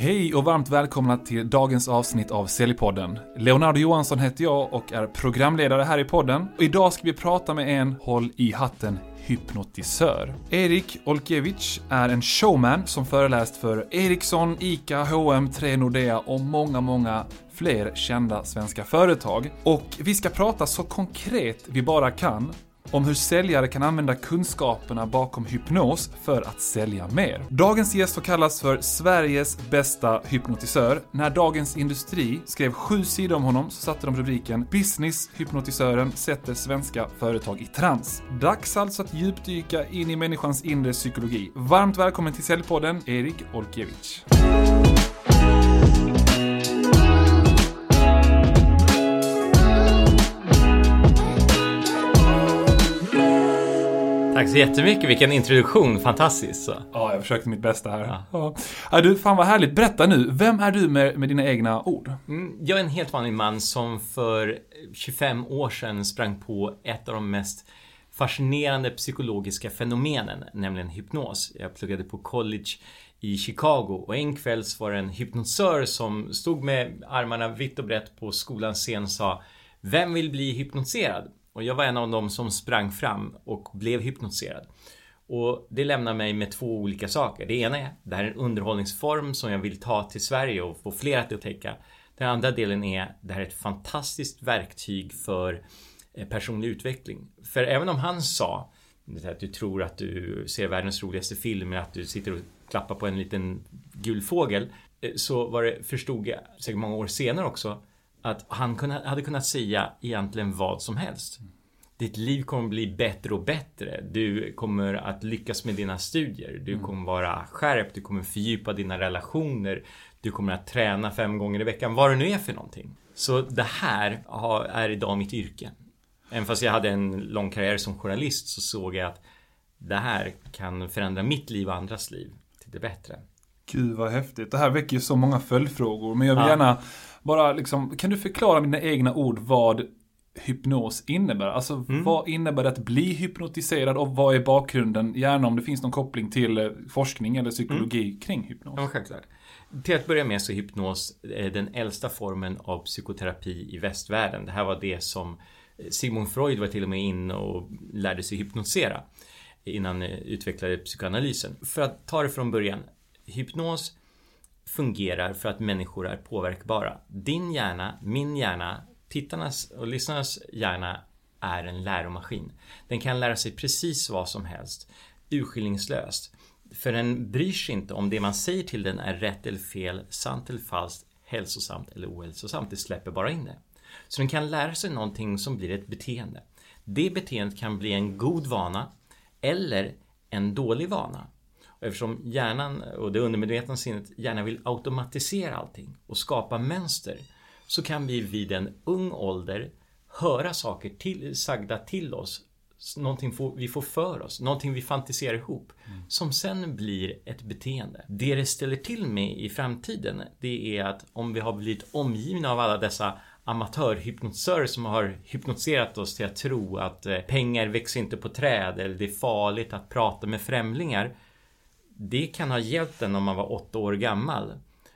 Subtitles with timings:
[0.00, 3.18] Hej och varmt välkomna till dagens avsnitt av Säljpodden.
[3.36, 6.48] Leonardo Johansson heter jag och är programledare här i podden.
[6.56, 10.34] Och idag ska vi prata med en, håll i hatten, hypnotisör.
[10.50, 16.80] Erik Olkiewicz är en showman som föreläst för Ericsson, ICA, H&M, 3 Nordea och många,
[16.80, 19.50] många fler kända svenska företag.
[19.62, 22.52] Och vi ska prata så konkret vi bara kan
[22.90, 27.42] om hur säljare kan använda kunskaperna bakom hypnos för att sälja mer.
[27.48, 31.00] Dagens gäst har kallats för Sveriges bästa hypnotisör.
[31.10, 36.54] När Dagens Industri skrev sju sidor om honom så satte de rubriken “Business hypnotisören sätter
[36.54, 38.22] svenska företag i trans”.
[38.40, 41.52] Dags alltså att djupdyka in i människans inre psykologi.
[41.54, 44.24] Varmt välkommen till Säljpodden, Erik Olkiewicz.
[54.38, 56.64] Tack så jättemycket, vilken introduktion, fantastiskt.
[56.64, 56.74] Så.
[56.92, 58.00] Ja, jag försökte mitt bästa här.
[58.00, 58.24] Ja.
[58.32, 58.56] Ja.
[58.92, 59.72] Ja, du, fan vad härligt.
[59.72, 62.12] Berätta nu, vem är du med, med dina egna ord?
[62.28, 64.58] Mm, jag är en helt vanlig man som för
[64.94, 67.68] 25 år sedan sprang på ett av de mest
[68.12, 71.52] fascinerande psykologiska fenomenen, nämligen hypnos.
[71.58, 72.70] Jag pluggade på college
[73.20, 77.84] i Chicago och en kväll var det en hypnosör som stod med armarna vitt och
[77.84, 79.42] brett på skolans scen och sa
[79.80, 81.30] Vem vill bli hypnotiserad?
[81.58, 84.66] Och jag var en av dem som sprang fram och blev hypnotiserad.
[85.26, 87.46] Och det lämnar mig med två olika saker.
[87.46, 90.82] Det ena är, det här är en underhållningsform som jag vill ta till Sverige och
[90.82, 91.76] få fler att upptäcka.
[92.18, 95.62] Den andra delen är, det här är ett fantastiskt verktyg för
[96.14, 97.28] eh, personlig utveckling.
[97.44, 98.72] För även om han sa
[99.24, 103.06] att du tror att du ser världens roligaste film, att du sitter och klappar på
[103.06, 107.82] en liten gul fågel, eh, så var det, förstod jag säkert många år senare också,
[108.28, 111.40] att han hade kunnat säga egentligen vad som helst.
[111.98, 114.00] Ditt liv kommer bli bättre och bättre.
[114.10, 116.62] Du kommer att lyckas med dina studier.
[116.64, 116.84] Du mm.
[116.84, 117.94] kommer vara skärpt.
[117.94, 119.84] Du kommer fördjupa dina relationer.
[120.20, 121.94] Du kommer att träna fem gånger i veckan.
[121.94, 122.96] Vad det nu är för någonting.
[123.14, 124.24] Så det här
[124.72, 125.70] är idag mitt yrke.
[126.30, 129.22] Även fast jag hade en lång karriär som journalist så såg jag att
[129.78, 133.18] det här kan förändra mitt liv och andras liv till det bättre.
[133.72, 134.50] Gud vad häftigt.
[134.50, 136.14] Det här väcker ju så många följdfrågor.
[136.14, 136.48] Men jag vill ja.
[136.48, 136.78] gärna
[137.22, 139.86] bara liksom, kan du förklara med dina egna ord vad
[140.34, 141.46] hypnos innebär?
[141.46, 142.04] Alltså mm.
[142.04, 145.14] vad innebär det att bli hypnotiserad och vad är bakgrunden?
[145.14, 148.20] Gärna om det finns någon koppling till eh, forskning eller psykologi mm.
[148.20, 148.74] kring hypnos.
[148.76, 149.22] Ja, självklart.
[149.84, 154.46] Till att börja med så är hypnos eh, den äldsta formen av psykoterapi i västvärlden.
[154.46, 155.38] Det här var det som
[155.78, 159.02] eh, Sigmund Freud var till och med inne och lärde sig hypnotisera
[159.64, 161.56] innan utvecklade psykoanalysen.
[161.62, 162.78] För att ta det från början.
[163.26, 163.97] Hypnos
[164.68, 167.00] fungerar för att människor är påverkbara.
[167.06, 171.00] Din hjärna, min hjärna, tittarnas och lyssnarnas hjärna
[171.40, 172.52] är en läromaskin.
[172.88, 174.90] Den kan lära sig precis vad som helst,
[175.30, 176.34] urskillningslöst.
[176.72, 180.06] För den bryr sig inte om det man säger till den är rätt eller fel,
[180.08, 182.70] sant eller falskt, hälsosamt eller ohälsosamt.
[182.70, 183.56] Det släpper bara in det.
[184.08, 186.42] Så den kan lära sig någonting som blir ett beteende.
[186.84, 188.92] Det beteendet kan bli en god vana
[189.40, 189.94] eller
[190.30, 191.26] en dålig vana.
[191.80, 197.18] Eftersom hjärnan och det undermedvetna sinnet gärna vill automatisera allting och skapa mönster
[197.66, 199.70] så kan vi vid en ung ålder
[200.20, 202.44] höra saker till, sagda till oss
[202.96, 206.02] Någonting vi får för oss, någonting vi fantiserar ihop mm.
[206.08, 208.04] som sen blir ett beteende.
[208.08, 212.52] Det det ställer till med i framtiden det är att om vi har blivit omgivna
[212.52, 218.00] av alla dessa amatörhypnotisörer som har hypnotiserat oss till att tro att eh, pengar växer
[218.00, 221.16] inte på träd eller det är farligt att prata med främlingar
[222.00, 224.52] det kan ha hjälpt en om man var åtta år gammal.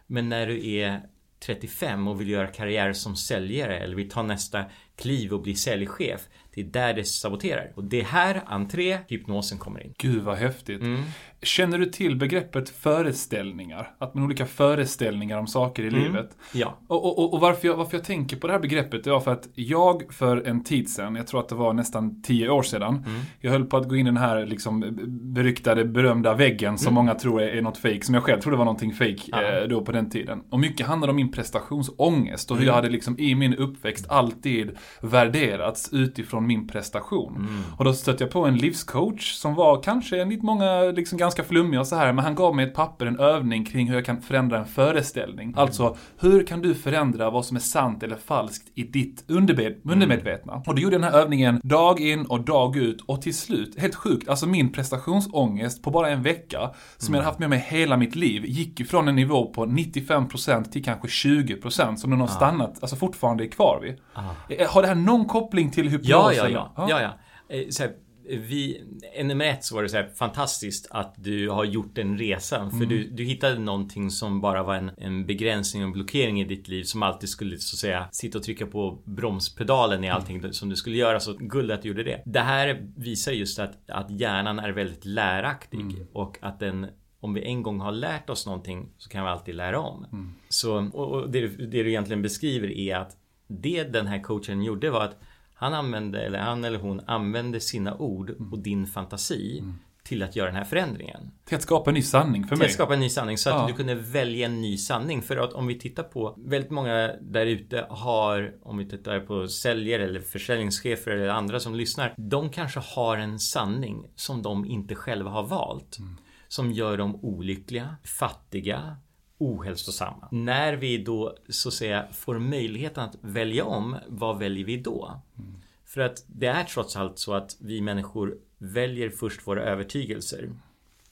[0.06, 1.00] Men när du är
[1.40, 4.64] 35 och vill göra karriär som säljare eller vill ta nästa
[4.96, 6.20] kliv och bli säljchef.
[6.54, 7.72] Det är där det saboterar.
[7.74, 9.94] Och det är här entré hypnosen kommer in.
[9.98, 10.80] Gud vad häftigt.
[10.80, 11.02] Mm.
[11.42, 13.94] Känner du till begreppet föreställningar?
[13.98, 16.00] Att man har olika föreställningar om saker i mm.
[16.00, 16.36] livet.
[16.52, 16.78] Ja.
[16.88, 19.48] Och, och, och, varför, jag, varför jag tänker på det här begreppet, var för att
[19.54, 23.20] jag för en tid sedan, jag tror att det var nästan tio år sedan, mm.
[23.40, 24.98] jag höll på att gå in i den här liksom
[25.34, 26.94] beryktade, berömda väggen som mm.
[26.94, 29.84] många tror är, är något fake, som jag själv trodde var någonting fake eh, då
[29.84, 30.42] på den tiden.
[30.50, 32.82] Och mycket handlade om min prestationsångest och hur jag mm.
[32.82, 37.36] hade liksom i min uppväxt alltid värderats utifrån min prestation.
[37.36, 37.62] Mm.
[37.78, 41.80] Och då stötte jag på en livscoach som var kanske enligt många liksom ganska flummig
[41.80, 44.22] och så här, men han gav mig ett papper, en övning kring hur jag kan
[44.22, 45.48] förändra en föreställning.
[45.48, 45.58] Mm.
[45.58, 50.52] Alltså, hur kan du förändra vad som är sant eller falskt i ditt undermed undermedvetna?
[50.52, 50.64] Mm.
[50.66, 53.80] Och då gjorde jag den här övningen dag in och dag ut och till slut,
[53.80, 57.66] helt sjukt, alltså min prestationsångest på bara en vecka, som jag hade haft med mig
[57.68, 62.26] hela mitt liv, gick ifrån en nivå på 95% till kanske 20% som den har
[62.26, 63.96] stannat, alltså fortfarande är kvar vid.
[64.14, 64.20] Ah.
[64.48, 66.08] Eh, har det här någon koppling till hypnos?
[66.08, 66.72] Ja, ja, ja.
[66.76, 66.86] ja.
[66.90, 67.18] ja, ja.
[67.56, 67.92] Eh, så här,
[68.28, 68.82] vi,
[69.22, 72.70] nummer ett så var det så här fantastiskt att du har gjort den resan.
[72.70, 72.88] För mm.
[72.88, 76.68] du, du hittade någonting som bara var en, en begränsning och en blockering i ditt
[76.68, 80.52] liv som alltid skulle så att säga sitta och trycka på bromspedalen i allting mm.
[80.52, 81.20] som du skulle göra.
[81.20, 82.22] Så guld att du gjorde det.
[82.26, 86.06] Det här visar just att, att hjärnan är väldigt läraktig mm.
[86.12, 86.86] och att den
[87.20, 90.04] om vi en gång har lärt oss någonting så kan vi alltid lära om.
[90.12, 90.34] Mm.
[90.48, 95.04] Så, och det, det du egentligen beskriver är att det den här coachen gjorde var
[95.04, 95.18] att
[95.62, 99.78] han använde, eller han eller hon använde sina ord och din fantasi mm.
[100.02, 101.30] till att göra den här förändringen.
[101.44, 102.58] Till att skapa en ny sanning för mig.
[102.58, 103.66] Till att skapa en ny sanning så att ja.
[103.66, 105.22] du kunde välja en ny sanning.
[105.22, 109.48] För att om vi tittar på väldigt många där ute har, om vi tittar på
[109.48, 112.14] säljare eller försäljningschefer eller andra som lyssnar.
[112.16, 115.98] De kanske har en sanning som de inte själva har valt.
[115.98, 116.16] Mm.
[116.48, 118.96] Som gör dem olyckliga, fattiga,
[119.42, 120.28] ohälsosamma.
[120.30, 125.20] När vi då så att säga får möjligheten att välja om, vad väljer vi då?
[125.38, 125.54] Mm.
[125.84, 130.50] För att det är trots allt så att vi människor väljer först våra övertygelser.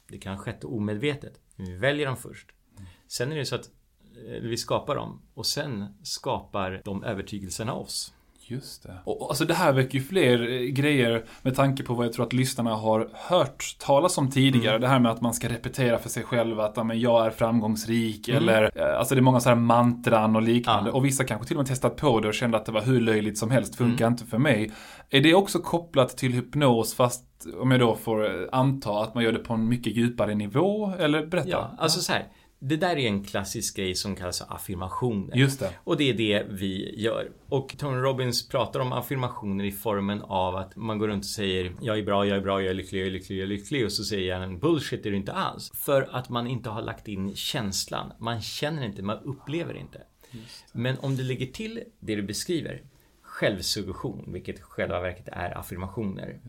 [0.08, 1.40] Det kan ha skett omedvetet.
[1.56, 2.50] Vi väljer dem först.
[3.06, 3.70] Sen är det så att
[4.26, 8.14] eh, vi skapar dem och sen skapar de övertygelserna oss.
[8.50, 8.94] Just det.
[9.04, 12.26] Och, alltså det här väcker ju fler eh, grejer med tanke på vad jag tror
[12.26, 14.76] att lyssnarna har hört talas om tidigare.
[14.76, 14.80] Mm.
[14.80, 18.28] Det här med att man ska repetera för sig själv att men, jag är framgångsrik
[18.28, 18.42] mm.
[18.42, 20.90] eller eh, alltså det är många sådana här mantran och liknande.
[20.90, 20.94] Ja.
[20.94, 23.00] Och vissa kanske till och med testat på det och kände att det var hur
[23.00, 24.12] löjligt som helst, funkar mm.
[24.12, 24.72] inte för mig.
[25.10, 27.24] Är det också kopplat till hypnos fast
[27.60, 30.92] om jag då får eh, anta att man gör det på en mycket djupare nivå?
[30.98, 31.48] Eller berätta.
[31.48, 32.26] Ja, alltså så här.
[32.62, 35.36] Det där är en klassisk grej som kallas affirmationer.
[35.36, 35.72] Just det.
[35.84, 37.30] Och det är det vi gör.
[37.48, 41.72] Och Tony Robbins pratar om affirmationer i formen av att man går runt och säger
[41.80, 43.84] Jag är bra, jag är bra, jag är lycklig, jag är lycklig, jag är lycklig.
[43.84, 45.70] Och så säger han bullshit är du inte alls.
[45.74, 48.12] För att man inte har lagt in känslan.
[48.18, 50.02] Man känner inte, man upplever inte.
[50.72, 52.82] Men om du lägger till det du beskriver
[53.22, 56.40] Självsuggestion, vilket själva verket är affirmationer.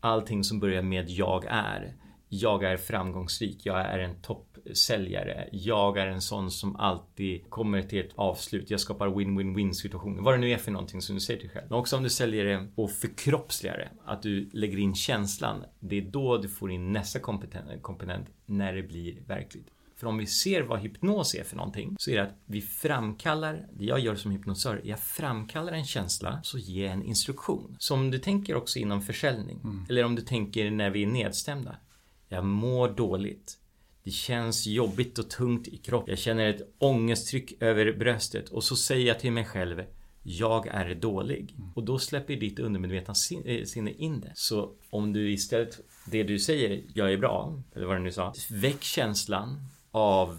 [0.00, 1.94] Allting som börjar med jag är.
[2.28, 5.48] Jag är framgångsrik, jag är en topp säljare.
[5.52, 8.70] Jag är en sån som alltid kommer till ett avslut.
[8.70, 10.22] Jag skapar win-win-win situationer.
[10.22, 11.66] Vad det nu är för någonting som du säger till dig själv.
[11.70, 13.90] Men också om du säljer det och förkroppsligar det.
[14.04, 15.64] Att du lägger in känslan.
[15.80, 17.18] Det är då du får in nästa
[17.80, 19.66] komponent när det blir verkligt.
[20.02, 23.66] För om vi ser vad hypnos är för någonting så är det att vi framkallar,
[23.72, 27.76] det jag gör som hypnosör, jag framkallar en känsla så ger jag en instruktion.
[27.78, 29.86] Så om du tänker också inom försäljning mm.
[29.88, 31.76] eller om du tänker när vi är nedstämda.
[32.28, 33.58] Jag mår dåligt.
[34.04, 36.10] Det känns jobbigt och tungt i kroppen.
[36.10, 39.82] Jag känner ett ångesttryck över bröstet och så säger jag till mig själv
[40.22, 41.54] jag är dålig.
[41.58, 41.70] Mm.
[41.74, 43.14] Och då släpper ditt undermedvetna
[43.44, 44.32] eh, sinne in det.
[44.34, 48.34] Så om du istället, det du säger, jag är bra, eller vad du nu sa,
[48.50, 50.38] väck känslan av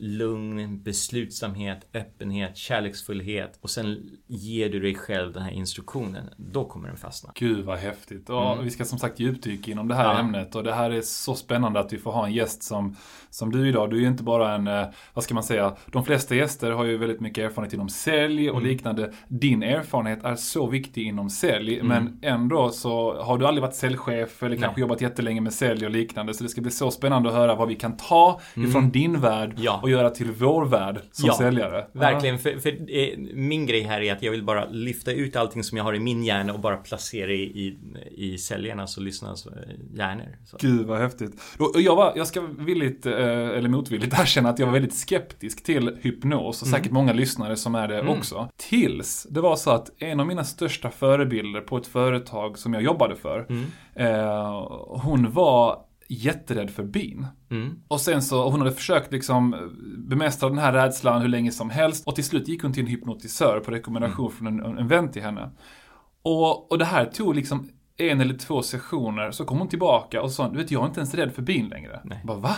[0.00, 6.30] lugn, beslutsamhet, öppenhet, kärleksfullhet och sen ger du dig själv den här instruktionen.
[6.36, 7.32] Då kommer den fastna.
[7.34, 8.30] Gud vad häftigt.
[8.30, 8.64] Och mm.
[8.64, 10.18] Vi ska som sagt djupdyka inom det här ja.
[10.18, 12.96] ämnet och det här är så spännande att vi får ha en gäst som,
[13.30, 13.90] som du idag.
[13.90, 16.84] Du är ju inte bara en, eh, vad ska man säga, de flesta gäster har
[16.84, 18.68] ju väldigt mycket erfarenhet inom sälj och mm.
[18.68, 19.12] liknande.
[19.28, 21.86] Din erfarenhet är så viktig inom sälj mm.
[21.86, 24.80] men ändå så har du aldrig varit säljchef eller kanske Nej.
[24.80, 26.34] jobbat jättelänge med sälj och liknande.
[26.34, 28.68] Så det ska bli så spännande att höra vad vi kan ta mm.
[28.68, 31.86] ifrån din värld ja och göra till vår värld som ja, säljare.
[31.92, 35.64] Verkligen, för, för eh, min grej här är att jag vill bara lyfta ut allting
[35.64, 37.78] som jag har i min hjärna och bara placera i, i,
[38.16, 39.52] i säljarnas och lyssnarnas eh,
[39.94, 40.36] hjärnor.
[40.44, 40.56] Så.
[40.60, 41.40] Gud vad häftigt.
[41.58, 45.98] Och jag, var, jag ska villigt, eller motvilligt erkänna att jag var väldigt skeptisk till
[46.00, 46.78] hypnos och mm.
[46.78, 48.18] säkert många lyssnare som är det mm.
[48.18, 48.48] också.
[48.56, 52.82] Tills det var så att en av mina största förebilder på ett företag som jag
[52.82, 53.64] jobbade för, mm.
[53.94, 54.68] eh,
[55.02, 57.26] hon var jätterädd för bin.
[57.50, 57.82] Mm.
[57.88, 62.06] Och sen så, hon hade försökt liksom bemästra den här rädslan hur länge som helst.
[62.06, 64.36] Och till slut gick hon till en hypnotisör på rekommendation mm.
[64.36, 65.50] från en, en vän till henne.
[66.22, 70.30] Och, och det här tog liksom en eller två sessioner, så kom hon tillbaka och
[70.30, 72.00] sa, du vet jag är inte ens rädd för bin längre.
[72.04, 72.18] Nej.
[72.18, 72.56] Jag bara, va?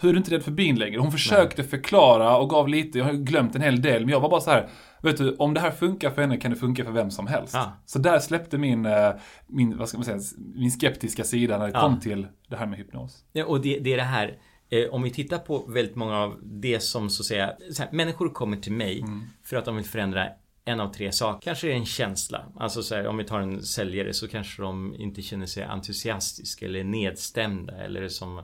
[0.00, 1.00] Hur är du inte rädd för bin längre?
[1.00, 1.70] Hon försökte Nej.
[1.70, 4.50] förklara och gav lite, jag har glömt en hel del, men jag var bara så
[4.50, 4.68] här,
[5.02, 7.54] vet du, om det här funkar för henne kan det funka för vem som helst.
[7.54, 7.72] Ah.
[7.86, 9.10] Så där släppte min, eh,
[9.46, 10.20] min, vad ska man säga,
[10.54, 11.80] min skeptiska sida när det ah.
[11.80, 13.24] kom till det här med hypnos.
[13.32, 14.38] Ja, och det, det är det här,
[14.70, 17.92] eh, om vi tittar på väldigt många av det som så att säga, så här,
[17.92, 19.22] människor kommer till mig mm.
[19.44, 20.28] för att de vill förändra
[20.64, 21.44] en av tre saker.
[21.44, 22.46] Kanske är det en känsla.
[22.56, 26.66] Alltså så här, om vi tar en säljare så kanske de inte känner sig entusiastiska
[26.66, 28.42] eller nedstämda eller som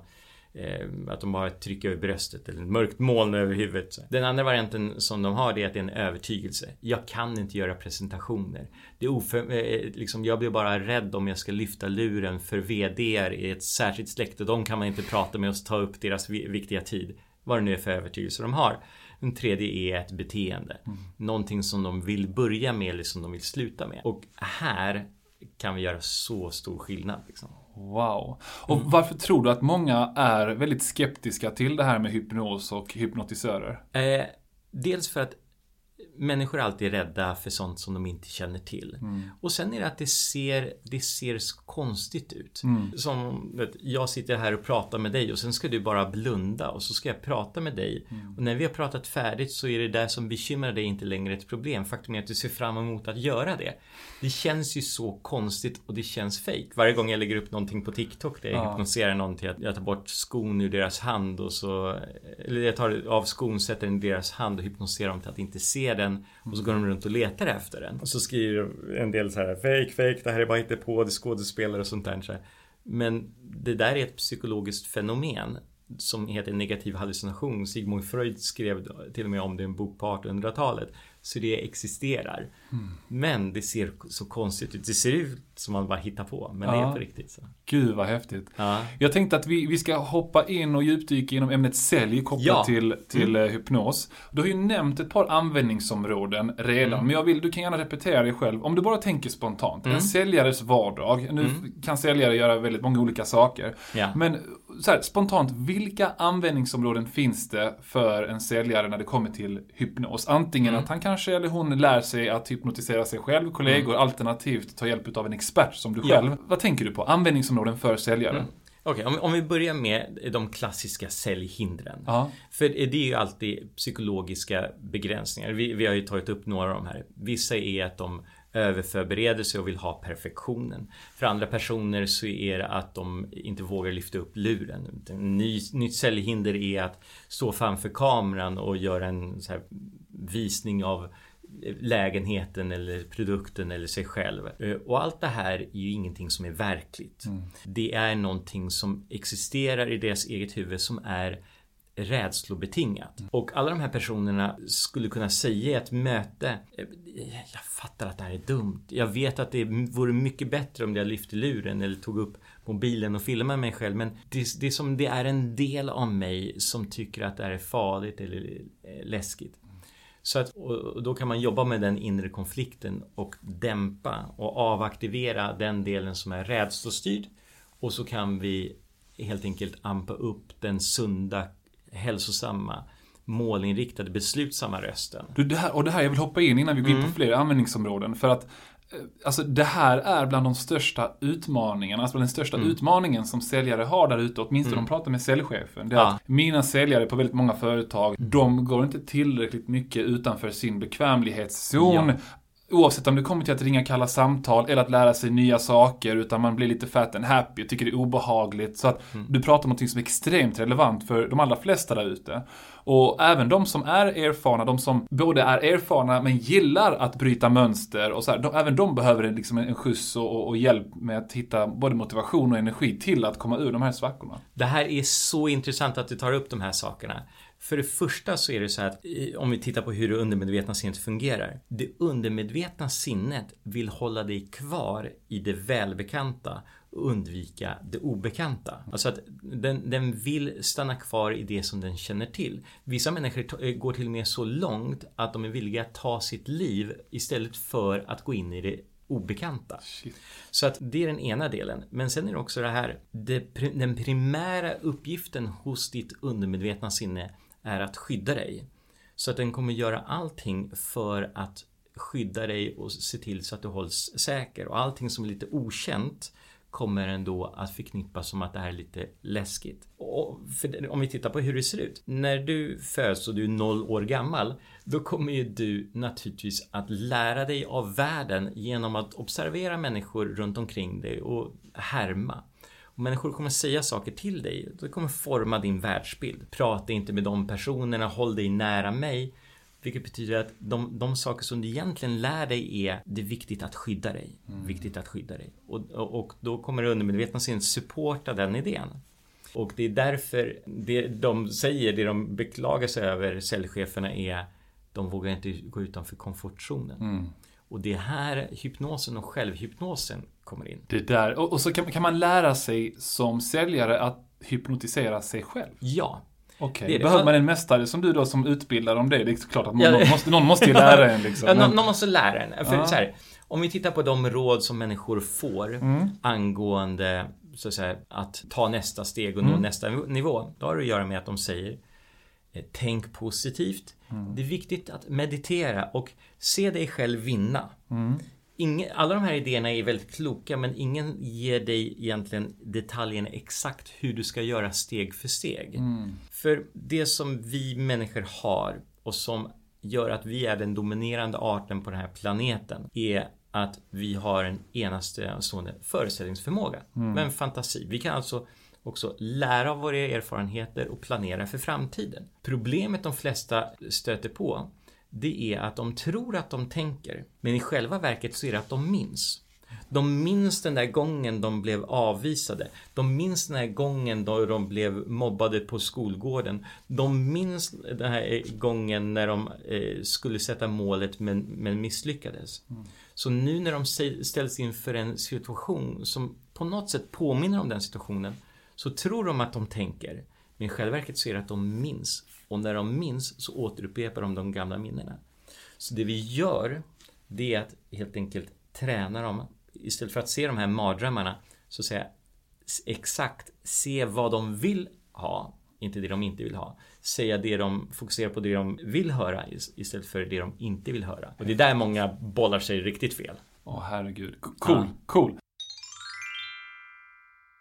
[1.08, 3.98] att de har ett tryck över bröstet eller ett mörkt moln över huvudet.
[4.10, 6.70] Den andra varianten som de har det är att det är en övertygelse.
[6.80, 8.68] Jag kan inte göra presentationer.
[8.98, 12.58] Det är oför, eh, liksom, jag blir bara rädd om jag ska lyfta luren för
[12.58, 14.44] VDR i ett särskilt släkte.
[14.44, 17.18] De kan man inte prata med och ta upp deras viktiga tid.
[17.44, 18.84] Vad det nu är för övertygelse de har.
[19.20, 20.80] Den tredje är ett beteende.
[20.86, 20.98] Mm.
[21.16, 24.00] Någonting som de vill börja med eller som de vill sluta med.
[24.04, 25.08] Och här
[25.56, 27.20] kan vi göra så stor skillnad.
[27.26, 27.48] Liksom.
[27.76, 28.38] Wow.
[28.66, 28.90] Och Mm.
[28.90, 33.82] varför tror du att många är väldigt skeptiska till det här med hypnos och hypnotisörer?
[33.92, 34.24] Eh,
[34.70, 35.32] dels för att
[36.16, 38.98] människor är alltid rädda för sånt som de inte känner till.
[39.40, 42.62] Och sen är det att det ser, det ser konstigt ut.
[42.96, 46.68] Som, vet, jag sitter här och pratar med dig och sen ska du bara blunda
[46.70, 48.06] och så ska jag prata med dig.
[48.36, 51.34] Och när vi har pratat färdigt så är det där som bekymrar dig inte längre
[51.34, 51.84] ett problem.
[51.84, 53.74] Faktum är att du ser fram emot att göra det.
[54.20, 56.68] Det känns ju så konstigt och det känns fake.
[56.74, 58.70] Varje gång jag lägger upp någonting på TikTok där jag Ja.
[58.70, 61.98] hypnotiserar någon till att jag tar bort skon ur deras hand och så
[62.38, 65.38] Eller jag tar av skon, sätter den i deras hand och hypnotiserar dem till att
[65.38, 68.00] inte se den och så går de runt och letar efter den.
[68.00, 71.04] Och så skriver en del så här fake, fake, det här är bara inte på
[71.04, 72.20] det är skådespelare och sånt där.
[72.20, 72.42] Så här.
[72.82, 75.58] Men det där är ett psykologiskt fenomen
[75.98, 77.66] som heter negativ hallucination.
[77.66, 80.88] Sigmund Freud skrev till och med om det i en bok på 1800-talet.
[81.22, 82.48] Så det existerar.
[83.08, 84.84] Men det ser så konstigt ut.
[84.86, 86.52] Det ser ut som man bara hittar på.
[86.54, 86.88] Men det Ja.
[86.88, 87.42] är på riktigt så.
[87.66, 88.50] Gud vad häftigt.
[88.56, 88.78] Ja.
[88.98, 92.64] Jag tänkte att vi, vi ska hoppa in och djupdyka inom ämnet sälj kopplat Ja.
[92.64, 94.10] till, till eh, hypnos.
[94.30, 98.22] Du har ju nämnt ett par användningsområden redan, men jag vill, du kan gärna repetera
[98.22, 98.64] dig själv.
[98.64, 101.28] Om du bara tänker spontant, en säljares vardag.
[101.32, 101.46] Nu
[101.82, 103.74] kan säljare göra väldigt många olika saker.
[103.94, 104.08] Ja.
[104.16, 104.32] Men
[104.86, 110.28] här, spontant, vilka användningsområden finns det för en säljare när det kommer till hypnos?
[110.28, 114.86] Antingen att han kanske eller hon lär sig att hypnotisera sig själv, kollegor, alternativt ta
[114.86, 116.36] hjälp av en expert som du själv.
[116.46, 117.02] Vad tänker du på?
[117.04, 118.46] Användningsområden för säljare?
[118.86, 122.04] Okej, om, om vi börjar med de klassiska säljhindren.
[122.06, 122.30] Ja.
[122.50, 125.52] För det är ju alltid psykologiska begränsningar.
[125.52, 127.04] Vi, vi har ju tagit upp några av de här.
[127.14, 130.92] Vissa är att de överförbereder sig och vill ha perfektionen.
[131.16, 135.04] För andra personer så är det att de inte vågar lyfta upp luren.
[135.10, 139.40] En ny, nytt säljhinder är att stå framför kameran och göra en
[140.08, 141.08] visning av
[141.80, 144.46] lägenheten eller produkten eller sig själv.
[144.58, 147.24] Eh, Och allt det här är ju ingenting som är verkligt.
[147.64, 151.44] Det är någonting som existerar i deras eget huvud som är
[151.96, 153.22] rädslobetingat.
[153.30, 156.84] Och alla de här personerna skulle kunna säga i ett möte eh,
[157.52, 158.84] Jag fattar att det här är dumt.
[158.88, 163.14] Jag vet att det vore mycket bättre om jag lyfte luren eller tog upp mobilen
[163.14, 163.96] och filmade mig själv.
[163.96, 167.42] Men det, det är som det är en del av mig som tycker att det
[167.42, 169.60] här är farligt eller eh, läskigt.
[170.26, 170.54] Så att,
[171.04, 176.32] då kan man jobba med den inre konflikten och dämpa och avaktivera den delen som
[176.32, 177.26] är rädslostyrd.
[177.80, 178.76] Och så kan vi
[179.18, 181.48] helt enkelt ampa upp den sunda,
[181.92, 182.84] hälsosamma,
[183.24, 185.26] målinriktade, beslutsamma rösten.
[185.36, 187.08] Du, det här, och det här, jag vill hoppa in innan vi går in på
[187.08, 188.14] fler användningsområden.
[188.14, 188.46] För att
[189.24, 194.08] Alltså det här är bland de största utmaningarna, alltså den största utmaningen som säljare har
[194.08, 195.88] där ute, åtminstone de pratar med säljchefen.
[195.88, 196.06] Det är Ja.
[196.06, 202.08] att mina säljare på väldigt många företag, de går inte tillräckligt mycket utanför sin bekvämlighetszon.
[202.08, 202.14] Ja.
[202.70, 206.16] Oavsett om det kommer till att ringa kalla samtal eller att lära sig nya saker,
[206.16, 208.78] utan man blir lite fat and happy och tycker det är obehagligt.
[208.78, 212.04] Så att du pratar om något som är extremt relevant för de allra flesta där
[212.06, 212.42] ute.
[212.84, 217.48] Och även de som är erfarna, de som både är erfarna men gillar att bryta
[217.48, 220.56] mönster och så här, de, även de behöver en, liksom en, skjuts och, och, och
[220.56, 224.40] hjälp med att hitta både motivation och energi till att komma ur de här svackorna.
[224.54, 227.22] Det här är så intressant att du tar upp de här sakerna.
[227.58, 229.04] För det första så är det så här att
[229.38, 231.60] om vi tittar på hur det undermedvetna sinnet fungerar.
[231.68, 236.62] Det undermedvetna sinnet vill hålla dig kvar i det välbekanta
[236.94, 238.84] undvika det obekanta.
[238.92, 242.66] Alltså att den, den vill stanna kvar i det som den känner till.
[242.84, 246.20] Vissa människor eh, går till och med så långt att de är villiga att ta
[246.20, 249.80] sitt liv istället för att gå in i det obekanta.
[249.82, 250.16] Shit.
[250.50, 251.84] Så att det är den ena delen.
[251.90, 253.00] Men sen är det också det här.
[253.10, 258.64] Det, den primära uppgiften hos ditt undermedvetna sinne är att skydda dig.
[259.16, 261.64] Så att den kommer göra allting för att
[261.96, 264.68] skydda dig och se till så att du hålls säker.
[264.68, 266.32] Och allting som är lite okänt
[266.74, 269.88] kommer ändå att förknippas som att det här är lite läskigt.
[269.98, 272.02] Och för om vi tittar på hur det ser ut.
[272.04, 274.54] När du föds och du är noll år gammal,
[274.84, 280.58] då kommer ju du naturligtvis att lära dig av världen genom att observera människor runt
[280.58, 282.44] omkring dig och härma.
[282.82, 284.72] Och människor kommer säga saker till dig.
[284.80, 286.50] Det kommer forma din världsbild.
[286.50, 289.34] Prata inte med de personerna, håll dig nära mig.
[289.84, 293.62] Vilket betyder att de, de saker som du egentligen lär dig är det är viktigt
[293.62, 294.38] att skydda dig.
[294.66, 295.50] Viktigt att skydda dig.
[295.66, 298.88] Och, och, då kommer det undermedvetna sinnet supporta den idén.
[299.54, 304.44] Och det är därför det de säger, det de beklagar sig över säljcheferna är
[304.92, 307.32] de vågar inte gå utanför komfortzonen.
[307.68, 310.78] Och det är här hypnosen och självhypnosen kommer in.
[310.86, 315.42] Det där, och, och så kan, kan man lära sig som säljare att hypnotisera sig
[315.42, 315.72] själv.
[315.80, 316.22] Ja,
[316.58, 316.98] Okej, det.
[316.98, 319.24] behöver man en mästare som du då som utbildar om det?
[319.24, 321.48] Det är klart att någon, någon, måste, någon måste ju lära en liksom.
[321.48, 322.64] Ja, någon, någon måste lära en.
[322.64, 323.14] För så här,
[323.48, 326.08] om vi tittar på de råd som människor får Mm.
[326.22, 330.54] angående så att, säga, att ta nästa steg och nå nästa nivå.
[330.58, 331.78] Då har det att göra med att de säger
[332.52, 333.94] eh, Tänk positivt.
[334.36, 337.68] Det är viktigt att meditera och se dig själv vinna.
[338.56, 343.92] Ingen, alla de här idéerna är väldigt kloka men ingen ger dig egentligen detaljerna exakt
[343.98, 345.80] hur du ska göra steg för steg.
[346.44, 351.82] För det som vi människor har och som gör att vi är den dominerande arten
[351.82, 356.82] på den här planeten är att vi har en enastående föreställningsförmåga.
[356.92, 357.86] Med en fantasi.
[357.88, 358.46] Vi kan alltså
[358.82, 362.28] också lära av våra erfarenheter och planera för framtiden.
[362.42, 364.70] Problemet de flesta stöter på
[365.10, 368.58] det är att de tror att de tänker, men i själva verket så är det
[368.58, 369.43] att de minns.
[369.94, 372.68] De minns den där gången de blev avvisade.
[372.94, 376.66] De minns den här gången då de blev mobbade på skolgården.
[376.86, 382.62] De minns den här gången när de eh, skulle sätta målet men, men misslyckades.
[383.14, 383.86] Så nu när de
[384.24, 388.34] ställs inför en situation som på något sätt påminner om den situationen
[388.76, 390.24] så tror de att de tänker.
[390.56, 392.24] Men i själva verket så är det att de minns.
[392.48, 395.16] Och när de minns så återupprepar de de gamla minnena.
[395.78, 396.82] Så det vi gör
[397.26, 399.46] det är att helt enkelt träna dem
[399.86, 401.36] istället för att se de här mardrömmarna
[401.68, 402.06] så att säga
[402.86, 406.78] exakt se vad de vill ha inte det de inte vill ha.
[407.00, 409.44] Säga det de fokuserar på det de vill höra
[409.76, 411.34] istället för det de inte vill höra.
[411.38, 413.36] Och det är där många bollar sig riktigt fel.
[413.64, 414.40] Åh herregud.
[414.40, 415.38] Cool, cool.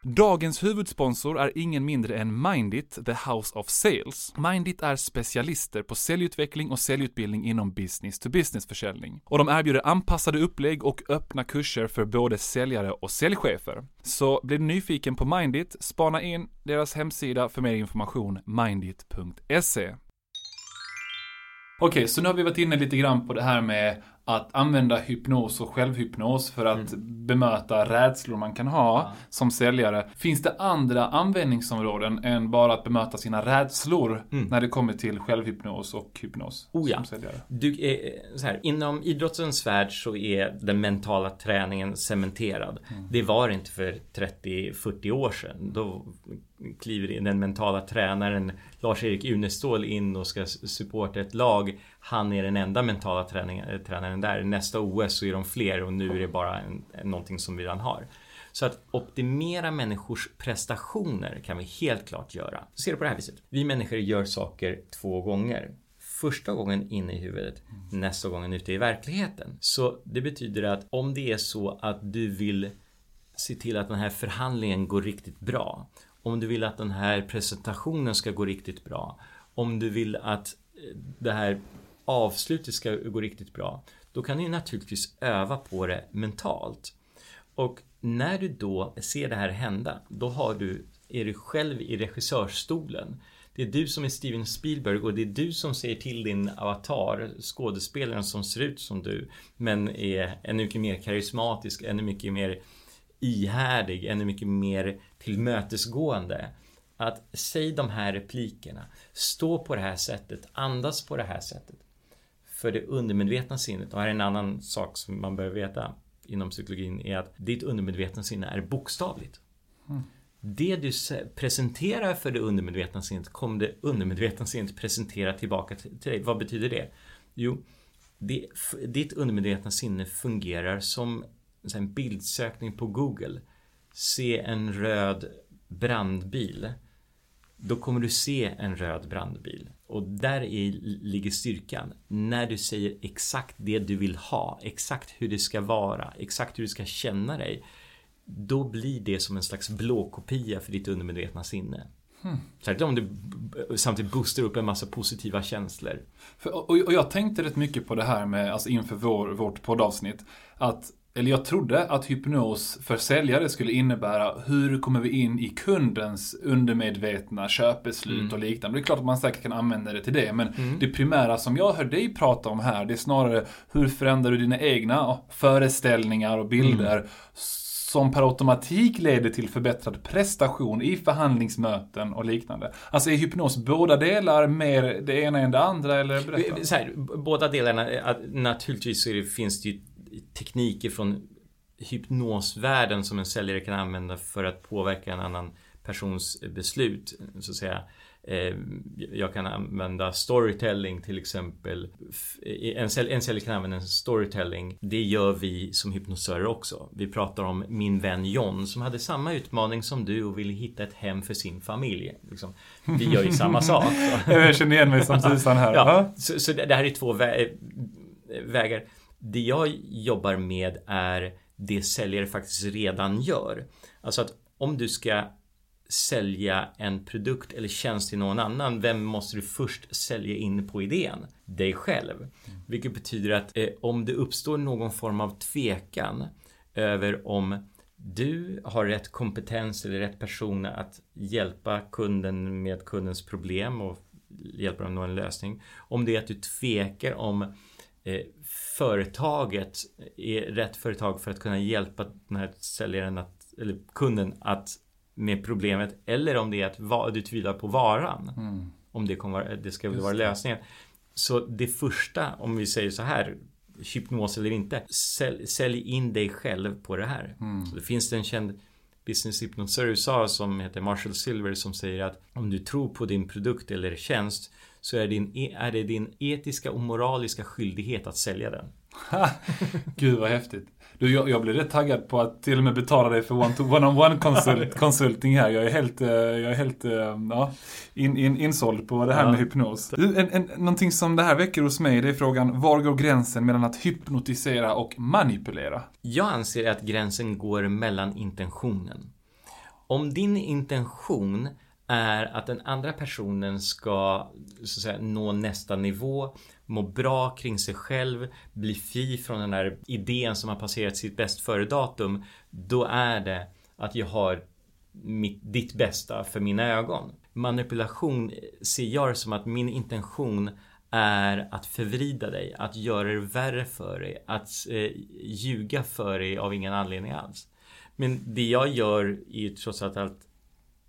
[0.05, 4.33] Dagens huvudsponsor är ingen mindre än Mindit, the House of Sales.
[4.37, 9.21] Mindit är specialister på säljutveckling och säljutbildning inom business to business försäljning.
[9.25, 13.83] Och de erbjuder anpassade upplägg och öppna kurser för både säljare och säljchefer.
[14.01, 19.95] Så blir du nyfiken på Mindit, spana in deras hemsida för mer information, mindit.se.
[21.79, 24.97] Okej, så nu har vi varit inne lite grann på det här med att använda
[24.97, 27.25] hypnos och självhypnos för att mm.
[27.25, 29.13] bemöta rädslor man kan ha ja.
[29.29, 30.09] som säljare.
[30.15, 34.47] Finns det andra användningsområden än bara att bemöta sina rädslor mm.
[34.47, 37.03] när det kommer till självhypnos och hypnos oh ja.
[37.47, 37.97] Du, eh,
[38.35, 42.79] så här, inom idrottens värld så är den mentala träningen cementerad.
[42.91, 43.07] Mm.
[43.11, 45.73] Det var det inte för 30-40 år sedan.
[45.73, 46.05] Då
[46.79, 51.79] kliver in den mentala tränaren Lars-Erik Unestål in och ska supporta ett lag.
[51.99, 54.43] Han är den enda mentala eh, tränaren där.
[54.43, 57.63] Nästa OS så är de fler och nu är det bara en, någonting som vi
[57.63, 58.07] redan har.
[58.51, 62.63] Så att optimera människors prestationer kan vi helt klart göra.
[62.75, 63.35] Se det på det här viset.
[63.49, 65.71] Vi människor gör saker två gånger.
[65.99, 69.57] Första gången inne i huvudet, nästa gången ute i verkligheten.
[69.59, 72.69] Så det betyder att om det är så att du vill
[73.35, 75.89] se till att den här förhandlingen går riktigt bra
[76.23, 79.19] om du vill att den här presentationen ska gå riktigt bra.
[79.55, 81.59] Om du vill att eh, det här
[82.05, 83.83] avslutet ska gå riktigt bra.
[84.13, 86.93] Då kan du naturligtvis öva på det mentalt.
[87.55, 91.97] Och när du då ser det här hända, då har du, är du själv i
[91.97, 93.21] regissörstolen.
[93.55, 96.49] Det är du som är Steven Spielberg och det är du som säger till din
[96.49, 102.33] avatar, skådespelaren som ser ut som du, men är ännu mycket mer karismatisk, ännu mycket
[102.33, 102.61] mer
[103.19, 106.49] ihärdig, ännu mycket mer tillmötesgående.
[106.97, 111.75] Att säg de här replikerna, stå på det här sättet, andas på det här sättet.
[112.45, 116.49] För det undermedvetna sinnet, och här är en annan sak som man behöver veta inom
[116.49, 119.39] psykologin, är att ditt undermedvetna sinne är bokstavligt.
[119.89, 120.01] Mm.
[120.39, 120.91] Det du
[121.35, 126.23] presenterar för det undermedvetna sinnet kommer det undermedvetna sinnet presentera tillbaka till dig.
[126.23, 126.91] Vad betyder det?
[127.33, 127.63] Jo,
[128.17, 128.47] det,
[128.87, 131.25] ditt undermedvetna sinne fungerar som
[131.75, 133.41] en bildsökning på Google
[133.93, 135.25] se en röd
[135.67, 136.73] brandbil.
[137.57, 139.69] Då kommer du se en röd brandbil.
[139.87, 141.93] Och där är, ligger styrkan.
[142.07, 146.63] När du säger exakt det du vill ha, exakt hur det ska vara, exakt hur
[146.63, 147.63] du ska känna dig.
[148.25, 151.87] Då blir det som en slags blåkopia för ditt undermedvetna sinne.
[152.21, 152.37] Hmm.
[152.59, 153.09] Särskilt om du
[153.77, 156.01] samtidigt boostar upp en massa positiva känslor.
[156.37, 159.61] För, och, och, jag tänkte rätt mycket på det här med, alltså inför vår, vårt
[159.61, 160.25] poddavsnitt.
[160.57, 165.49] Att eller jag trodde att hypnos för säljare skulle innebära hur kommer vi in i
[165.49, 168.33] kundens undermedvetna köpbeslut mm.
[168.33, 168.77] och liknande.
[168.77, 170.79] Det är klart att man säkert kan använda det till det, men mm.
[170.79, 174.37] det primära som jag hör dig prata om här, det är snarare hur förändrar du
[174.37, 177.09] dina egna föreställningar och bilder mm.
[177.35, 182.73] som per automatik leder till förbättrad prestation i förhandlingsmöten och liknande.
[182.89, 186.75] Alltså är hypnos båda delar mer det ena än det andra eller berätta?
[186.75, 187.87] Här, båda delarna,
[188.31, 189.81] naturligtvis så det, finns det ju
[190.33, 191.27] tekniker från
[191.77, 195.51] hypnosvärlden som en säljare kan använda för att påverka en annan
[195.83, 197.13] persons beslut.
[197.39, 197.83] Så att säga.
[198.27, 198.55] Eh,
[199.11, 201.87] jag kan använda storytelling till exempel.
[202.75, 204.77] En, en säljare kan använda storytelling.
[204.81, 206.89] Det gör vi som hypnosörer också.
[206.93, 210.83] Vi pratar om min vän John som hade samma utmaning som du och ville hitta
[210.83, 212.13] ett hem för sin familj.
[212.29, 212.53] Liksom.
[212.85, 213.93] Vi gör ju samma sak.
[214.27, 215.73] jag känner igen mig som tusan här.
[215.73, 217.49] Ja, så, så, det här är två vä
[218.45, 218.83] vägar.
[219.25, 223.67] Det jag jobbar med är det säljare faktiskt redan gör.
[224.01, 225.23] Alltså att om du ska
[225.89, 230.81] sälja en produkt eller tjänst till någon annan, vem måste du först sälja in på
[230.81, 231.25] idén?
[231.45, 232.27] Dig själv.
[232.67, 236.25] Vilket betyder att eh, om det uppstår någon form av tvekan
[236.73, 243.81] över om du har rätt kompetens eller rätt person att hjälpa kunden med kundens problem
[243.81, 243.99] och
[244.53, 245.61] hjälpa dem nå en lösning.
[245.75, 247.41] Om det är att du tvekar om
[248.03, 248.21] eh,
[248.77, 249.77] företaget
[250.17, 254.69] är rätt företag för att kunna hjälpa den här säljaren att, eller kunden att
[255.13, 256.65] med problemet eller om det är
[257.07, 258.31] att du tvivlar på varan.
[258.37, 258.71] Mm.
[258.91, 260.59] Om det, kommer, det ska vara lösningen.
[261.13, 263.37] Så det första, om vi säger så här,
[263.93, 267.35] hypnos eller inte, sälj, sälj in dig själv på det här.
[267.41, 267.65] Mm.
[267.65, 268.59] Så det finns en känd
[269.05, 273.05] business hypnosör i USA som heter Marshall Silver som säger att om du tror på
[273.05, 274.51] din produkt eller tjänst
[274.85, 278.65] så är, din, är det din etiska och moraliska skyldighet att sälja den.
[279.95, 280.67] Gud vad häftigt.
[280.97, 284.17] Du, jag, jag blir rätt taggad på att till och med betala dig för one-on-one
[284.17, 285.49] konsult, konsulting här.
[285.49, 286.91] Jag är helt, eh, jag är helt eh,
[287.29, 287.51] ja,
[287.93, 289.31] in, in, insåld på det här ja.
[289.31, 289.93] med hypnos.
[289.93, 293.45] En, en, någonting som det här väcker hos mig, det är frågan, var går gränsen
[293.45, 295.83] mellan att hypnotisera och manipulera?
[296.01, 299.09] Jag anser att gränsen går mellan intentionen.
[299.87, 301.49] Om din intention
[301.93, 307.59] är att den andra personen ska så att säga, nå nästa nivå, må bra kring
[307.59, 312.23] sig själv, bli fri från den där idén som har passerat sitt bäst före datum.
[312.49, 314.43] Då är det att jag har
[314.91, 317.11] mitt, ditt bästa för mina ögon.
[317.33, 320.49] Manipulation ser jag som att min intention
[320.91, 326.37] är att förvrida dig, att göra det värre för dig, att eh, ljuga för dig
[326.37, 327.47] av ingen anledning alls.
[327.95, 330.19] Men det jag gör är ju trots allt att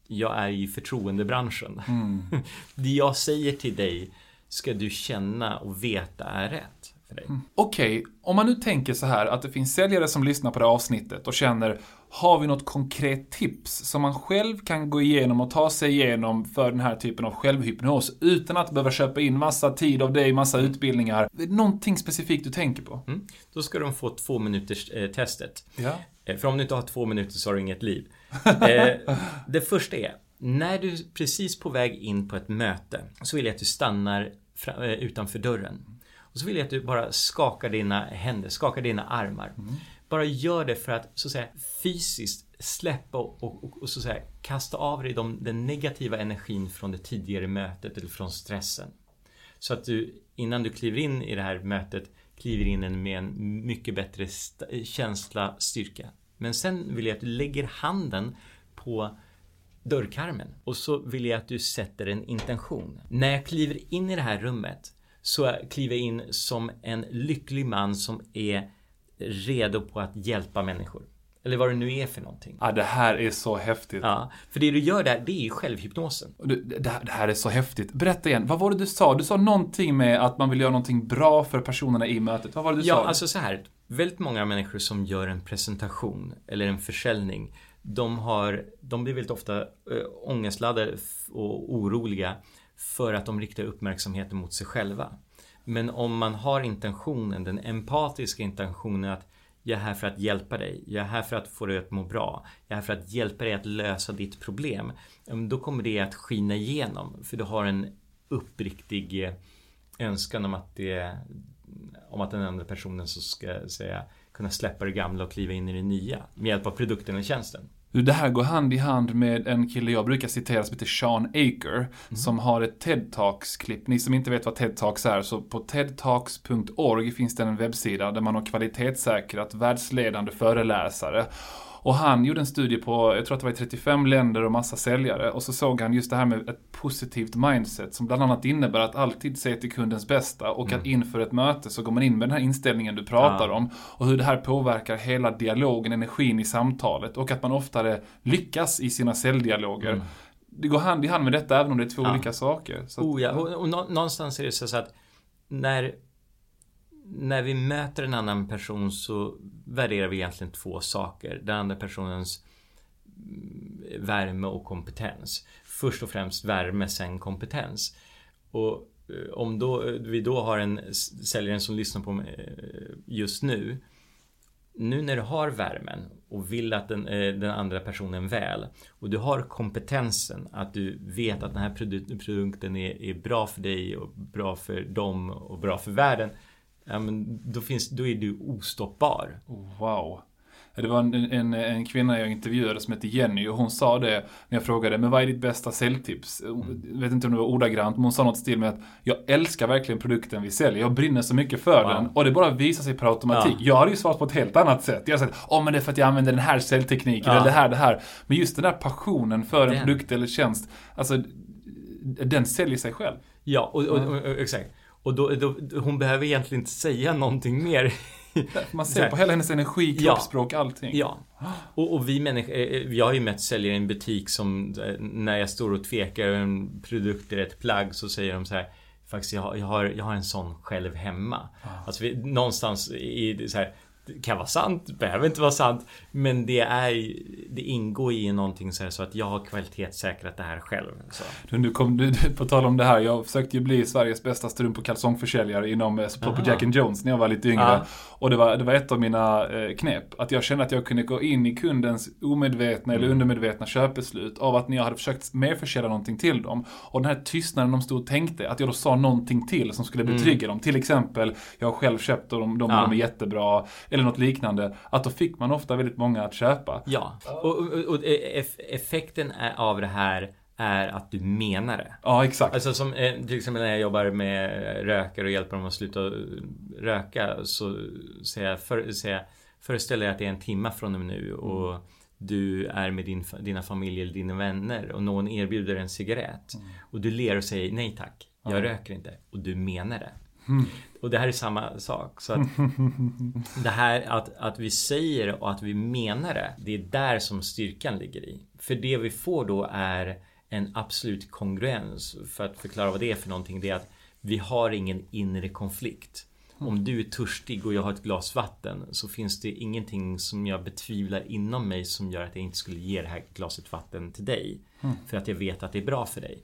[0.06, 1.82] jag är i förtroendebranschen.
[1.88, 2.22] Mm.
[2.74, 4.10] det jag säger till dig
[4.48, 7.24] ska du känna och veta är rätt för dig.
[7.28, 7.40] Mm.
[7.54, 8.12] Okej, okay.
[8.22, 10.72] om man nu tänker så här att det finns säljare som lyssnar på det här
[10.72, 15.50] avsnittet och känner har vi något konkret tips som man själv kan gå igenom och
[15.50, 19.70] ta sig igenom för den här typen av självhypnos utan att behöva köpa in massa
[19.70, 21.28] tid av dig, massa utbildningar.
[21.32, 23.00] Någonting specifikt du tänker på?
[23.06, 23.26] Mm.
[23.52, 25.64] Då ska de få två minuters eh, testet.
[25.76, 25.92] Ja.
[26.24, 28.08] Eh, för om du inte har två minuter så har du inget liv.
[28.44, 29.16] Eh,
[29.48, 33.46] det första är, när du är precis på väg in på ett möte så vill
[33.46, 34.32] jag att du stannar
[34.66, 36.00] eh, utanför dörren.
[36.16, 39.54] Och så vill jag att du bara skakar dina händer, skakar dina armar.
[39.58, 39.74] Mm.
[40.08, 41.46] Bara gör det för att så att säga
[41.82, 46.70] fysiskt släppa och, och, och så att säga, kasta av dig de, den negativa energin
[46.70, 48.88] från det tidigare mötet eller från stressen.
[49.58, 53.66] Så att du innan du kliver in i det här mötet kliver in med en
[53.66, 54.26] mycket bättre
[54.84, 56.08] känsla, styrka.
[56.36, 58.36] Men sen vill jag att du lägger handen
[58.74, 59.16] på
[59.82, 63.00] dörrkarmen och så vill jag att du sätter en intention.
[63.08, 67.66] När jag kliver in i det här rummet så kliver jag in som en lycklig
[67.66, 68.70] man som är
[69.18, 71.02] redo på att hjälpa människor.
[71.44, 72.58] Eller vad det nu är för någonting.
[72.60, 74.00] Ja, det här är så häftigt.
[74.02, 76.34] Ja, för det du gör där, det är ju självhypnosen.
[76.44, 77.92] Det, det, här är så häftigt.
[77.92, 79.14] Berätta igen, vad var det du sa?
[79.14, 82.54] Du sa någonting med att man vill göra någonting bra för personerna i mötet.
[82.54, 83.00] Vad var det du ja, sa?
[83.00, 83.64] Ja, alltså så här.
[83.86, 89.30] Väldigt många människor som gör en presentation eller en försäljning de, har, de blir väldigt
[89.30, 89.66] ofta äh,
[90.22, 90.96] ångestladdade
[91.30, 92.36] och oroliga
[92.76, 95.12] för att de riktar uppmärksamheten mot sig själva.
[95.64, 99.28] Men om man har intentionen, den empatiska intentionen att
[99.66, 101.90] jag är här för att hjälpa dig, jag är här för att få dig att
[101.90, 104.92] må bra, jag är här för att hjälpa dig att lösa ditt problem.
[105.48, 107.96] Då kommer det att skina igenom för du har en
[108.28, 109.34] uppriktig eh,
[109.98, 111.18] önskan om att, det,
[112.10, 115.68] om att den andra personen så ska säga kunna släppa det gamla och kliva in
[115.68, 117.68] i det nya med hjälp av produkten eller tjänsten.
[118.02, 121.26] Det här går hand i hand med en kille jag brukar citera som heter Sean
[121.26, 121.76] Aker.
[121.76, 121.90] Mm.
[122.16, 123.86] Som har ett TED Talks-klipp.
[123.86, 128.12] Ni som inte vet vad TED Talks är, så på tedtalks.org finns det en webbsida
[128.12, 131.26] där man har kvalitetssäkrat världsledande föreläsare.
[131.84, 134.52] Och han gjorde en studie på, jag tror att det var i 35 länder och
[134.52, 135.30] massa säljare.
[135.30, 138.80] Och så såg han just det här med ett positivt mindset som bland annat innebär
[138.80, 140.80] att alltid se till kundens bästa och mm.
[140.80, 143.54] att inför ett möte så går man in med den här inställningen du pratar ja.
[143.54, 143.70] om.
[143.76, 148.80] Och hur det här påverkar hela dialogen, energin i samtalet och att man oftare lyckas
[148.80, 149.92] i sina säljdialoger.
[149.92, 150.04] Mm.
[150.46, 152.10] Det går hand i hand med detta även om det är två ja.
[152.10, 152.84] olika saker.
[152.86, 154.94] Så att, oh ja, och, och någonstans är det så att
[155.48, 155.94] när
[157.06, 159.36] när vi möter en annan person så
[159.66, 161.40] värderar vi egentligen två saker.
[161.42, 162.44] Den andra personens
[163.16, 165.46] mm, värme och kompetens.
[165.64, 167.96] Först och främst värme, sen kompetens.
[168.50, 172.96] Och eh, om då, eh, vi då har en säljare som lyssnar på mig eh,
[173.06, 173.78] just nu.
[174.76, 177.04] Nu när du har värmen och vill att den,
[177.40, 181.74] den andra personen väl och du har kompetensen att du vet att den här
[182.18, 186.30] produkten är, är bra för dig och bra för dem och bra för världen.
[186.84, 189.40] Ja, men då, finns, då är du ostoppbar.
[189.78, 190.20] Wow.
[190.76, 194.24] Det var en, en, en, kvinna jag intervjuade som hette Jenny och hon sa det
[194.48, 196.40] när jag frågade, men vad är ditt bästa säljtips?
[196.40, 196.82] Mm.
[196.92, 199.16] Jag vet inte om det var ordagrant, men hon sa något stil med att jag
[199.26, 200.80] älskar verkligen produkten vi säljer.
[200.80, 201.92] Jag brinner så mycket för wow.
[201.92, 203.56] den och det bara visar sig per automatik.
[203.58, 203.66] Ja.
[203.66, 205.02] Jag hade ju svarat på ett helt annat sätt.
[205.06, 207.32] Jag hade sagt, åh men det är för att jag använder den här säljtekniken ja.
[207.32, 208.02] eller det här, det här.
[208.26, 211.22] Men just den där passionen för en produkt eller tjänst, alltså
[212.04, 213.16] den säljer sig själv.
[213.44, 214.70] Ja, och, och, och, och exakt.
[215.04, 217.94] Och då, då, hon behöver egentligen inte säga någonting mer.
[218.70, 220.58] Man ser på hela hennes energi, kroppsspråk, ja.
[220.58, 220.96] allting.
[220.96, 221.18] Ja.
[221.74, 224.74] Och, och vi människor, eh, eh, jag har ju mött säljare i en butik som
[224.78, 228.54] eh, när jag står och tvekar en produkt eller ett plagg så säger de så
[228.54, 228.68] här
[229.06, 231.48] Faktiskt jag har, jag har, jag har en sån själv hemma.
[231.62, 231.86] Ah.
[231.86, 233.74] Alltså vi, någonstans i så här
[234.06, 235.86] det kan vara sant, behöver inte vara sant.
[236.10, 236.90] Men det är
[237.50, 240.92] Det ingår i någonting så, så att jag har kvalitetssäkrat det här själv.
[241.10, 241.24] Så.
[241.50, 243.00] Du, nu kom du, på tal om det här.
[243.00, 246.74] Jag försökte ju bli Sveriges bästa strump och kalsongförsäljare inom eh, på, på Jack and
[246.74, 247.64] Jones när jag var lite yngre.
[247.64, 247.86] Aha.
[248.18, 250.20] Och det var, det var ett av mina eh, knep.
[250.20, 253.02] Att jag kände att jag kunde gå in i kundens omedvetna mm.
[253.04, 256.64] eller undermedvetna köpbeslut av att när jag hade försökt merförsälja någonting till dem.
[256.70, 259.84] Och den här tystnaden de stod och tänkte, att jag då sa någonting till som
[259.84, 260.48] skulle betrygga mm.
[260.48, 260.60] dem.
[260.60, 262.80] Till exempel, jag har själv köpt dem, de, ja.
[262.80, 266.82] de är jättebra eller något liknande, att då fick man ofta väldigt många att köpa.
[266.86, 267.98] Ja, och, och, och
[268.68, 271.94] effekten av det här är att du menar det.
[272.02, 272.54] Ja, exakt.
[272.54, 274.50] Alltså som eh, till exempel när jag jobbar med
[274.84, 276.00] rökare och hjälper dem att sluta
[276.78, 277.76] röka så
[278.24, 279.24] säger jag, för, säger jag
[279.60, 283.04] föreställ dig att det är en timme från och med nu och du är med
[283.04, 286.66] din, dina familj eller dina vänner och någon erbjuder en cigarett mm.
[286.90, 288.62] och du ler och säger nej tack, jag mm.
[288.64, 290.12] röker inte och du menar det.
[290.48, 290.64] Mm.
[291.00, 292.20] Och det här är samma sak.
[292.20, 292.48] Så att
[293.62, 296.54] det här att, att vi säger och att vi menar det.
[296.58, 298.40] Det är där som styrkan ligger i.
[298.58, 302.16] För det vi får då är en absolut kongruens.
[302.30, 303.60] För att förklara vad det är för någonting.
[303.60, 306.26] Det är att vi har ingen inre konflikt.
[306.58, 310.46] Om du är törstig och jag har ett glas vatten så finns det ingenting som
[310.46, 314.12] jag betvivlar inom mig som gör att jag inte skulle ge det här glaset vatten
[314.12, 314.60] till dig.
[314.80, 314.96] Mm.
[315.06, 316.42] För att jag vet att det är bra för dig.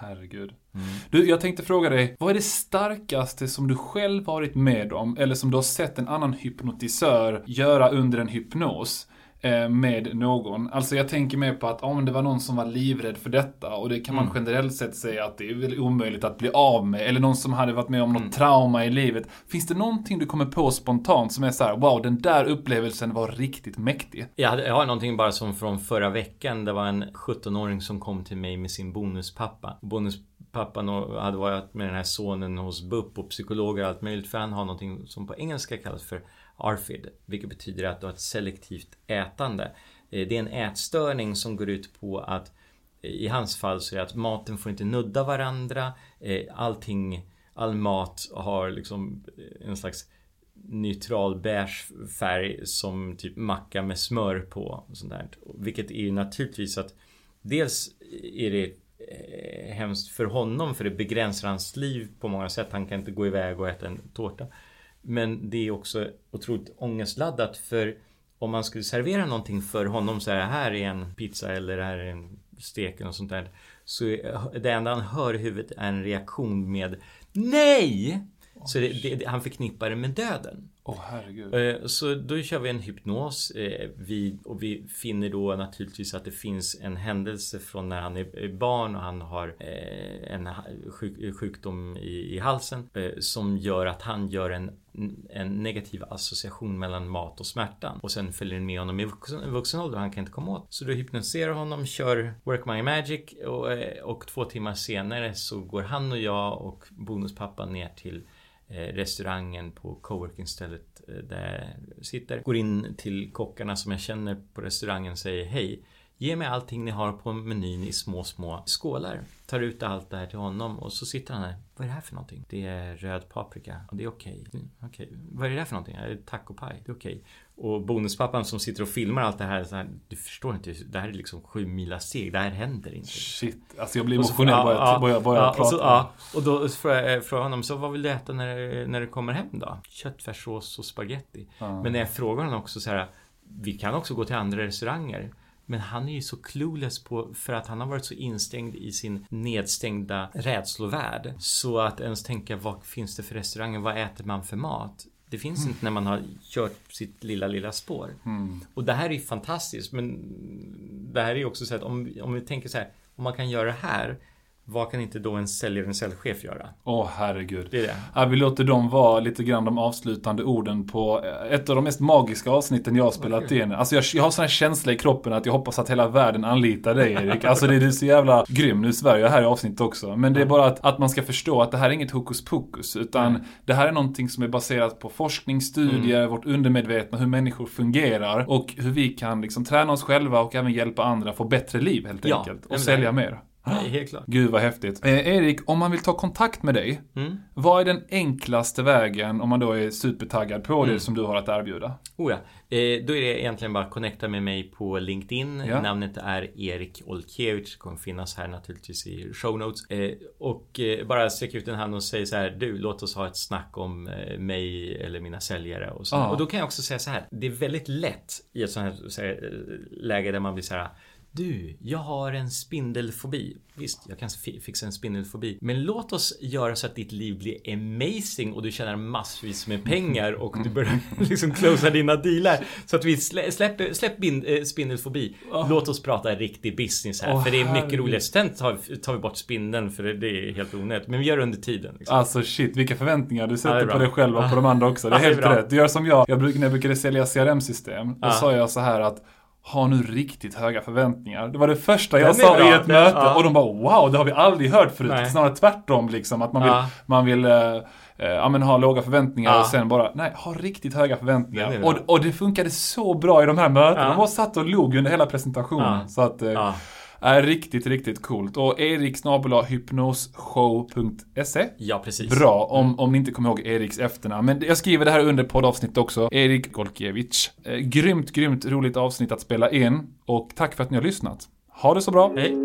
[0.00, 0.54] Herregud.
[0.74, 0.86] Mm.
[1.10, 5.16] Du, jag tänkte fråga dig, vad är det starkaste som du själv varit med om,
[5.18, 9.08] eller som du har sett en annan hypnotisör göra under en hypnos?
[9.40, 10.70] Eh, med någon.
[10.72, 13.74] Alltså jag tänker mer på att om det var någon som var livrädd för detta
[13.74, 14.36] och det kan man mm.
[14.36, 17.00] generellt sett säga att det är väl omöjligt att bli av med.
[17.00, 18.32] Eller någon som hade varit med om något mm.
[18.32, 19.28] trauma i livet.
[19.48, 23.14] Finns det någonting du kommer på spontant som är så här: wow den där upplevelsen
[23.14, 24.26] var riktigt mäktig?
[24.34, 26.64] Jag, hade, jag har någonting bara som från förra veckan.
[26.64, 29.78] Det var en 17-åring som kom till mig med sin bonuspappa.
[29.82, 34.28] Bonuspappan hade varit med den här sonen hos BUP och psykologer och allt möjligt.
[34.28, 36.22] För han har någonting som på engelska kallas för
[36.58, 39.64] ARFID, vilket betyder att du har ett selektivt ätande.
[40.10, 42.52] Eh, det är en ätstörning som går ut på att
[43.02, 45.92] eh, i hans fall så är det att maten får inte nudda varandra.
[46.20, 49.24] Eh, allting, all mat har liksom
[49.60, 50.10] en slags
[50.54, 54.84] neutral beige färg som typ macka med smör på.
[54.88, 55.28] Och sånt där.
[55.58, 56.94] Vilket är ju naturligtvis att
[57.42, 57.90] dels
[58.34, 58.74] är det
[59.72, 62.68] hemskt för honom för det begränsar hans liv på många sätt.
[62.70, 64.46] Han kan inte gå iväg och äta en tårta.
[65.08, 67.96] Men det är också otroligt ångestladdat för
[68.38, 71.98] om man skulle servera någonting för honom så här, här är en pizza eller här
[71.98, 73.50] är en stek eller sånt där.
[73.84, 74.04] Så
[74.62, 76.96] det enda han hör i huvudet är en reaktion med
[77.32, 78.20] Nej!
[78.66, 80.70] Så det, det, han förknippar det med döden.
[80.88, 81.54] Oh, herregud.
[81.54, 83.50] Eh, så då kör vi en hypnos.
[83.50, 88.16] Eh, vi, och vi finner då naturligtvis att det finns en händelse från när han
[88.16, 90.48] är barn och han har eh, en
[91.32, 92.88] sjukdom i, halsen.
[93.20, 94.70] Som gör att han gör en,
[95.30, 97.98] en negativ association mellan mat och smärtan.
[98.02, 100.52] Och sen följer den med honom i vuxen, vuxen ålder och han kan inte komma
[100.52, 100.66] åt.
[100.70, 103.66] Så du hypnotiserar honom, kör Work My Magic och,
[104.02, 108.37] och två timmar senare så går han och jag och bonuspappan ner till Eh,
[108.68, 112.42] restaurangen på coworkingstället eh, där jag sitter.
[112.42, 115.82] Går in till kockarna som jag känner på restaurangen och säger hej.
[116.20, 119.20] Ge mig allting ni har på menyn i små, små skålar.
[119.46, 121.54] Tar ut allt det här till honom och så sitter han där.
[121.76, 122.44] Vad är det här för någonting?
[122.48, 124.44] Det är röd paprika och det är okej.
[124.48, 124.60] Okay.
[124.60, 125.08] Mm, okay.
[125.32, 125.96] Vad är det här för någonting?
[125.96, 126.82] Är det tacopaj?
[126.84, 127.12] Det är okej.
[127.12, 127.70] Okay.
[127.70, 130.98] Och bonuspappan som sitter och filmar allt det här, så här Du förstår inte, det
[130.98, 132.32] här är liksom sju mila steg.
[132.32, 133.08] Det här händer inte.
[133.08, 135.62] Shit, alltså jag blir emotionell bara jag börjar, börjar ja, prata.
[135.62, 139.00] Och, så, ja, och då frågar jag honom, så vad vill du äta när, när
[139.00, 139.78] du kommer hem då?
[139.88, 141.46] Köttfärssås och spaghetti.
[141.58, 141.82] Ja.
[141.82, 143.06] Men när jag frågar honom också så här
[143.42, 145.32] Vi kan också gå till andra restauranger.
[145.66, 148.92] Men han är ju så clueless på, för att han har varit så instängd i
[148.92, 151.34] sin nedstängda rädslovärld.
[151.38, 153.78] Så att ens tänka, vad finns det för restauranger?
[153.78, 155.06] Vad äter man för mat?
[155.26, 155.70] Det finns mm.
[155.70, 158.14] inte när man har kört sitt lilla, lilla spår.
[158.24, 158.60] Mm.
[158.74, 160.34] Och det här är fantastiskt, men
[161.12, 163.50] det här är också så att om, om vi tänker så här, om man kan
[163.50, 164.18] göra det här
[164.70, 166.68] vad kan inte då en säljare, en säljchef göra?
[166.84, 167.68] Åh oh, herregud.
[167.70, 167.96] Det är det.
[168.14, 172.00] Ja, vi låter dem vara lite grann de avslutande orden på ett av de mest
[172.00, 173.62] magiska avsnitten jag har spelat okay.
[173.62, 173.72] in.
[173.72, 176.44] Alltså jag, jag har sån här känsla i kroppen att jag hoppas att hela världen
[176.44, 177.44] anlitar dig Erik.
[177.44, 178.82] Alltså det är så jävla grym.
[178.82, 180.16] Nu svär jag här i avsnittet också.
[180.16, 182.44] Men det är bara att, att man ska förstå att det här är inget hokus
[182.44, 182.96] pokus.
[182.96, 183.42] Utan mm.
[183.64, 186.30] det här är någonting som är baserat på forskning, studier, mm.
[186.30, 188.50] vårt undermedvetna, hur människor fungerar.
[188.50, 192.06] Och hur vi kan liksom träna oss själva och även hjälpa andra få bättre liv
[192.06, 192.66] helt enkelt.
[192.68, 193.40] Ja, och sälja mer.
[193.68, 194.24] Nej, helt klart.
[194.26, 195.04] Gud vad häftigt.
[195.04, 197.36] Eh, Erik, om man vill ta kontakt med dig, mm.
[197.54, 200.94] vad är den enklaste vägen om man då är supertaggad på mm.
[200.94, 201.94] det som du har att erbjuda?
[202.16, 202.38] Oh ja.
[202.70, 205.62] Eh, då är det egentligen bara att connecta med mig på LinkedIn.
[205.66, 205.82] Ja.
[205.82, 207.76] Namnet är Erik Olkiewicz.
[207.76, 209.90] kommer finnas här naturligtvis i show notes.
[209.90, 212.50] Eh, och eh, bara sträcka ut en hand och säga så här.
[212.50, 215.90] Du, låt oss ha ett snack om eh, mig eller mina säljare.
[215.90, 216.16] Och, så.
[216.16, 216.28] Ah.
[216.28, 217.28] och då kan jag också säga så här.
[217.30, 220.64] Det är väldigt lätt i ett sånt här, så här eh, läge där man blir
[220.64, 220.88] så här
[221.38, 223.56] du, jag har en spindelfobi.
[223.74, 224.28] Visst, jag kan
[224.60, 225.58] fixa en spindelfobi.
[225.60, 229.84] Men låt oss göra så att ditt liv blir amazing och du tjänar massvis med
[229.84, 230.98] pengar och du börjar
[231.30, 232.64] liksom closea dina dealar.
[232.86, 235.36] Så att vi slä, släpper, släpp bin, äh, spindelfobi.
[235.68, 237.34] Låt oss prata riktig business här.
[237.34, 238.20] Oh, för det är mycket roligare.
[238.20, 241.08] Sen tar, tar vi bort spindeln för det är helt onödigt.
[241.08, 241.96] Men vi gör det under tiden.
[241.98, 242.16] Liksom.
[242.16, 245.10] Alltså shit, vilka förväntningar du sätter ja, på dig själv och på de andra också.
[245.10, 245.70] Det är ja, helt det är rätt.
[245.70, 246.24] Du gör som jag.
[246.28, 248.06] jag när jag brukade sälja CRM-system.
[248.08, 248.30] Då ja.
[248.30, 249.22] sa jag så här att
[249.68, 251.48] har nu riktigt höga förväntningar.
[251.48, 253.34] Det var det första jag sa i ett det, möte ja.
[253.34, 255.10] och de bara wow, det har vi aldrig hört förut.
[255.14, 255.30] Nej.
[255.30, 256.42] Snarare tvärtom liksom.
[256.42, 256.86] Att man vill, ja.
[257.06, 259.60] man vill äh, men ha låga förväntningar ja.
[259.60, 261.70] och sen bara, nej, ha riktigt höga förväntningar.
[261.70, 264.08] Det och, och det funkade så bra i de här mötena.
[264.08, 266.08] De bara satt och log under hela presentationen.
[266.08, 266.74] Så att, äh,
[267.20, 268.56] är riktigt, riktigt coolt.
[268.56, 269.16] Och Erik
[269.68, 272.38] hypnosshow.se Ja, precis.
[272.38, 272.98] Bra, om, mm.
[272.98, 274.46] om ni inte kommer ihåg Eriks efternamn.
[274.46, 276.28] Men jag skriver det här under poddavsnittet också.
[276.32, 277.50] Erik Golkiewicz.
[277.64, 280.00] Eh, grymt, grymt roligt avsnitt att spela in.
[280.26, 281.48] Och tack för att ni har lyssnat.
[281.82, 282.32] Ha det så bra.
[282.36, 282.56] Hej.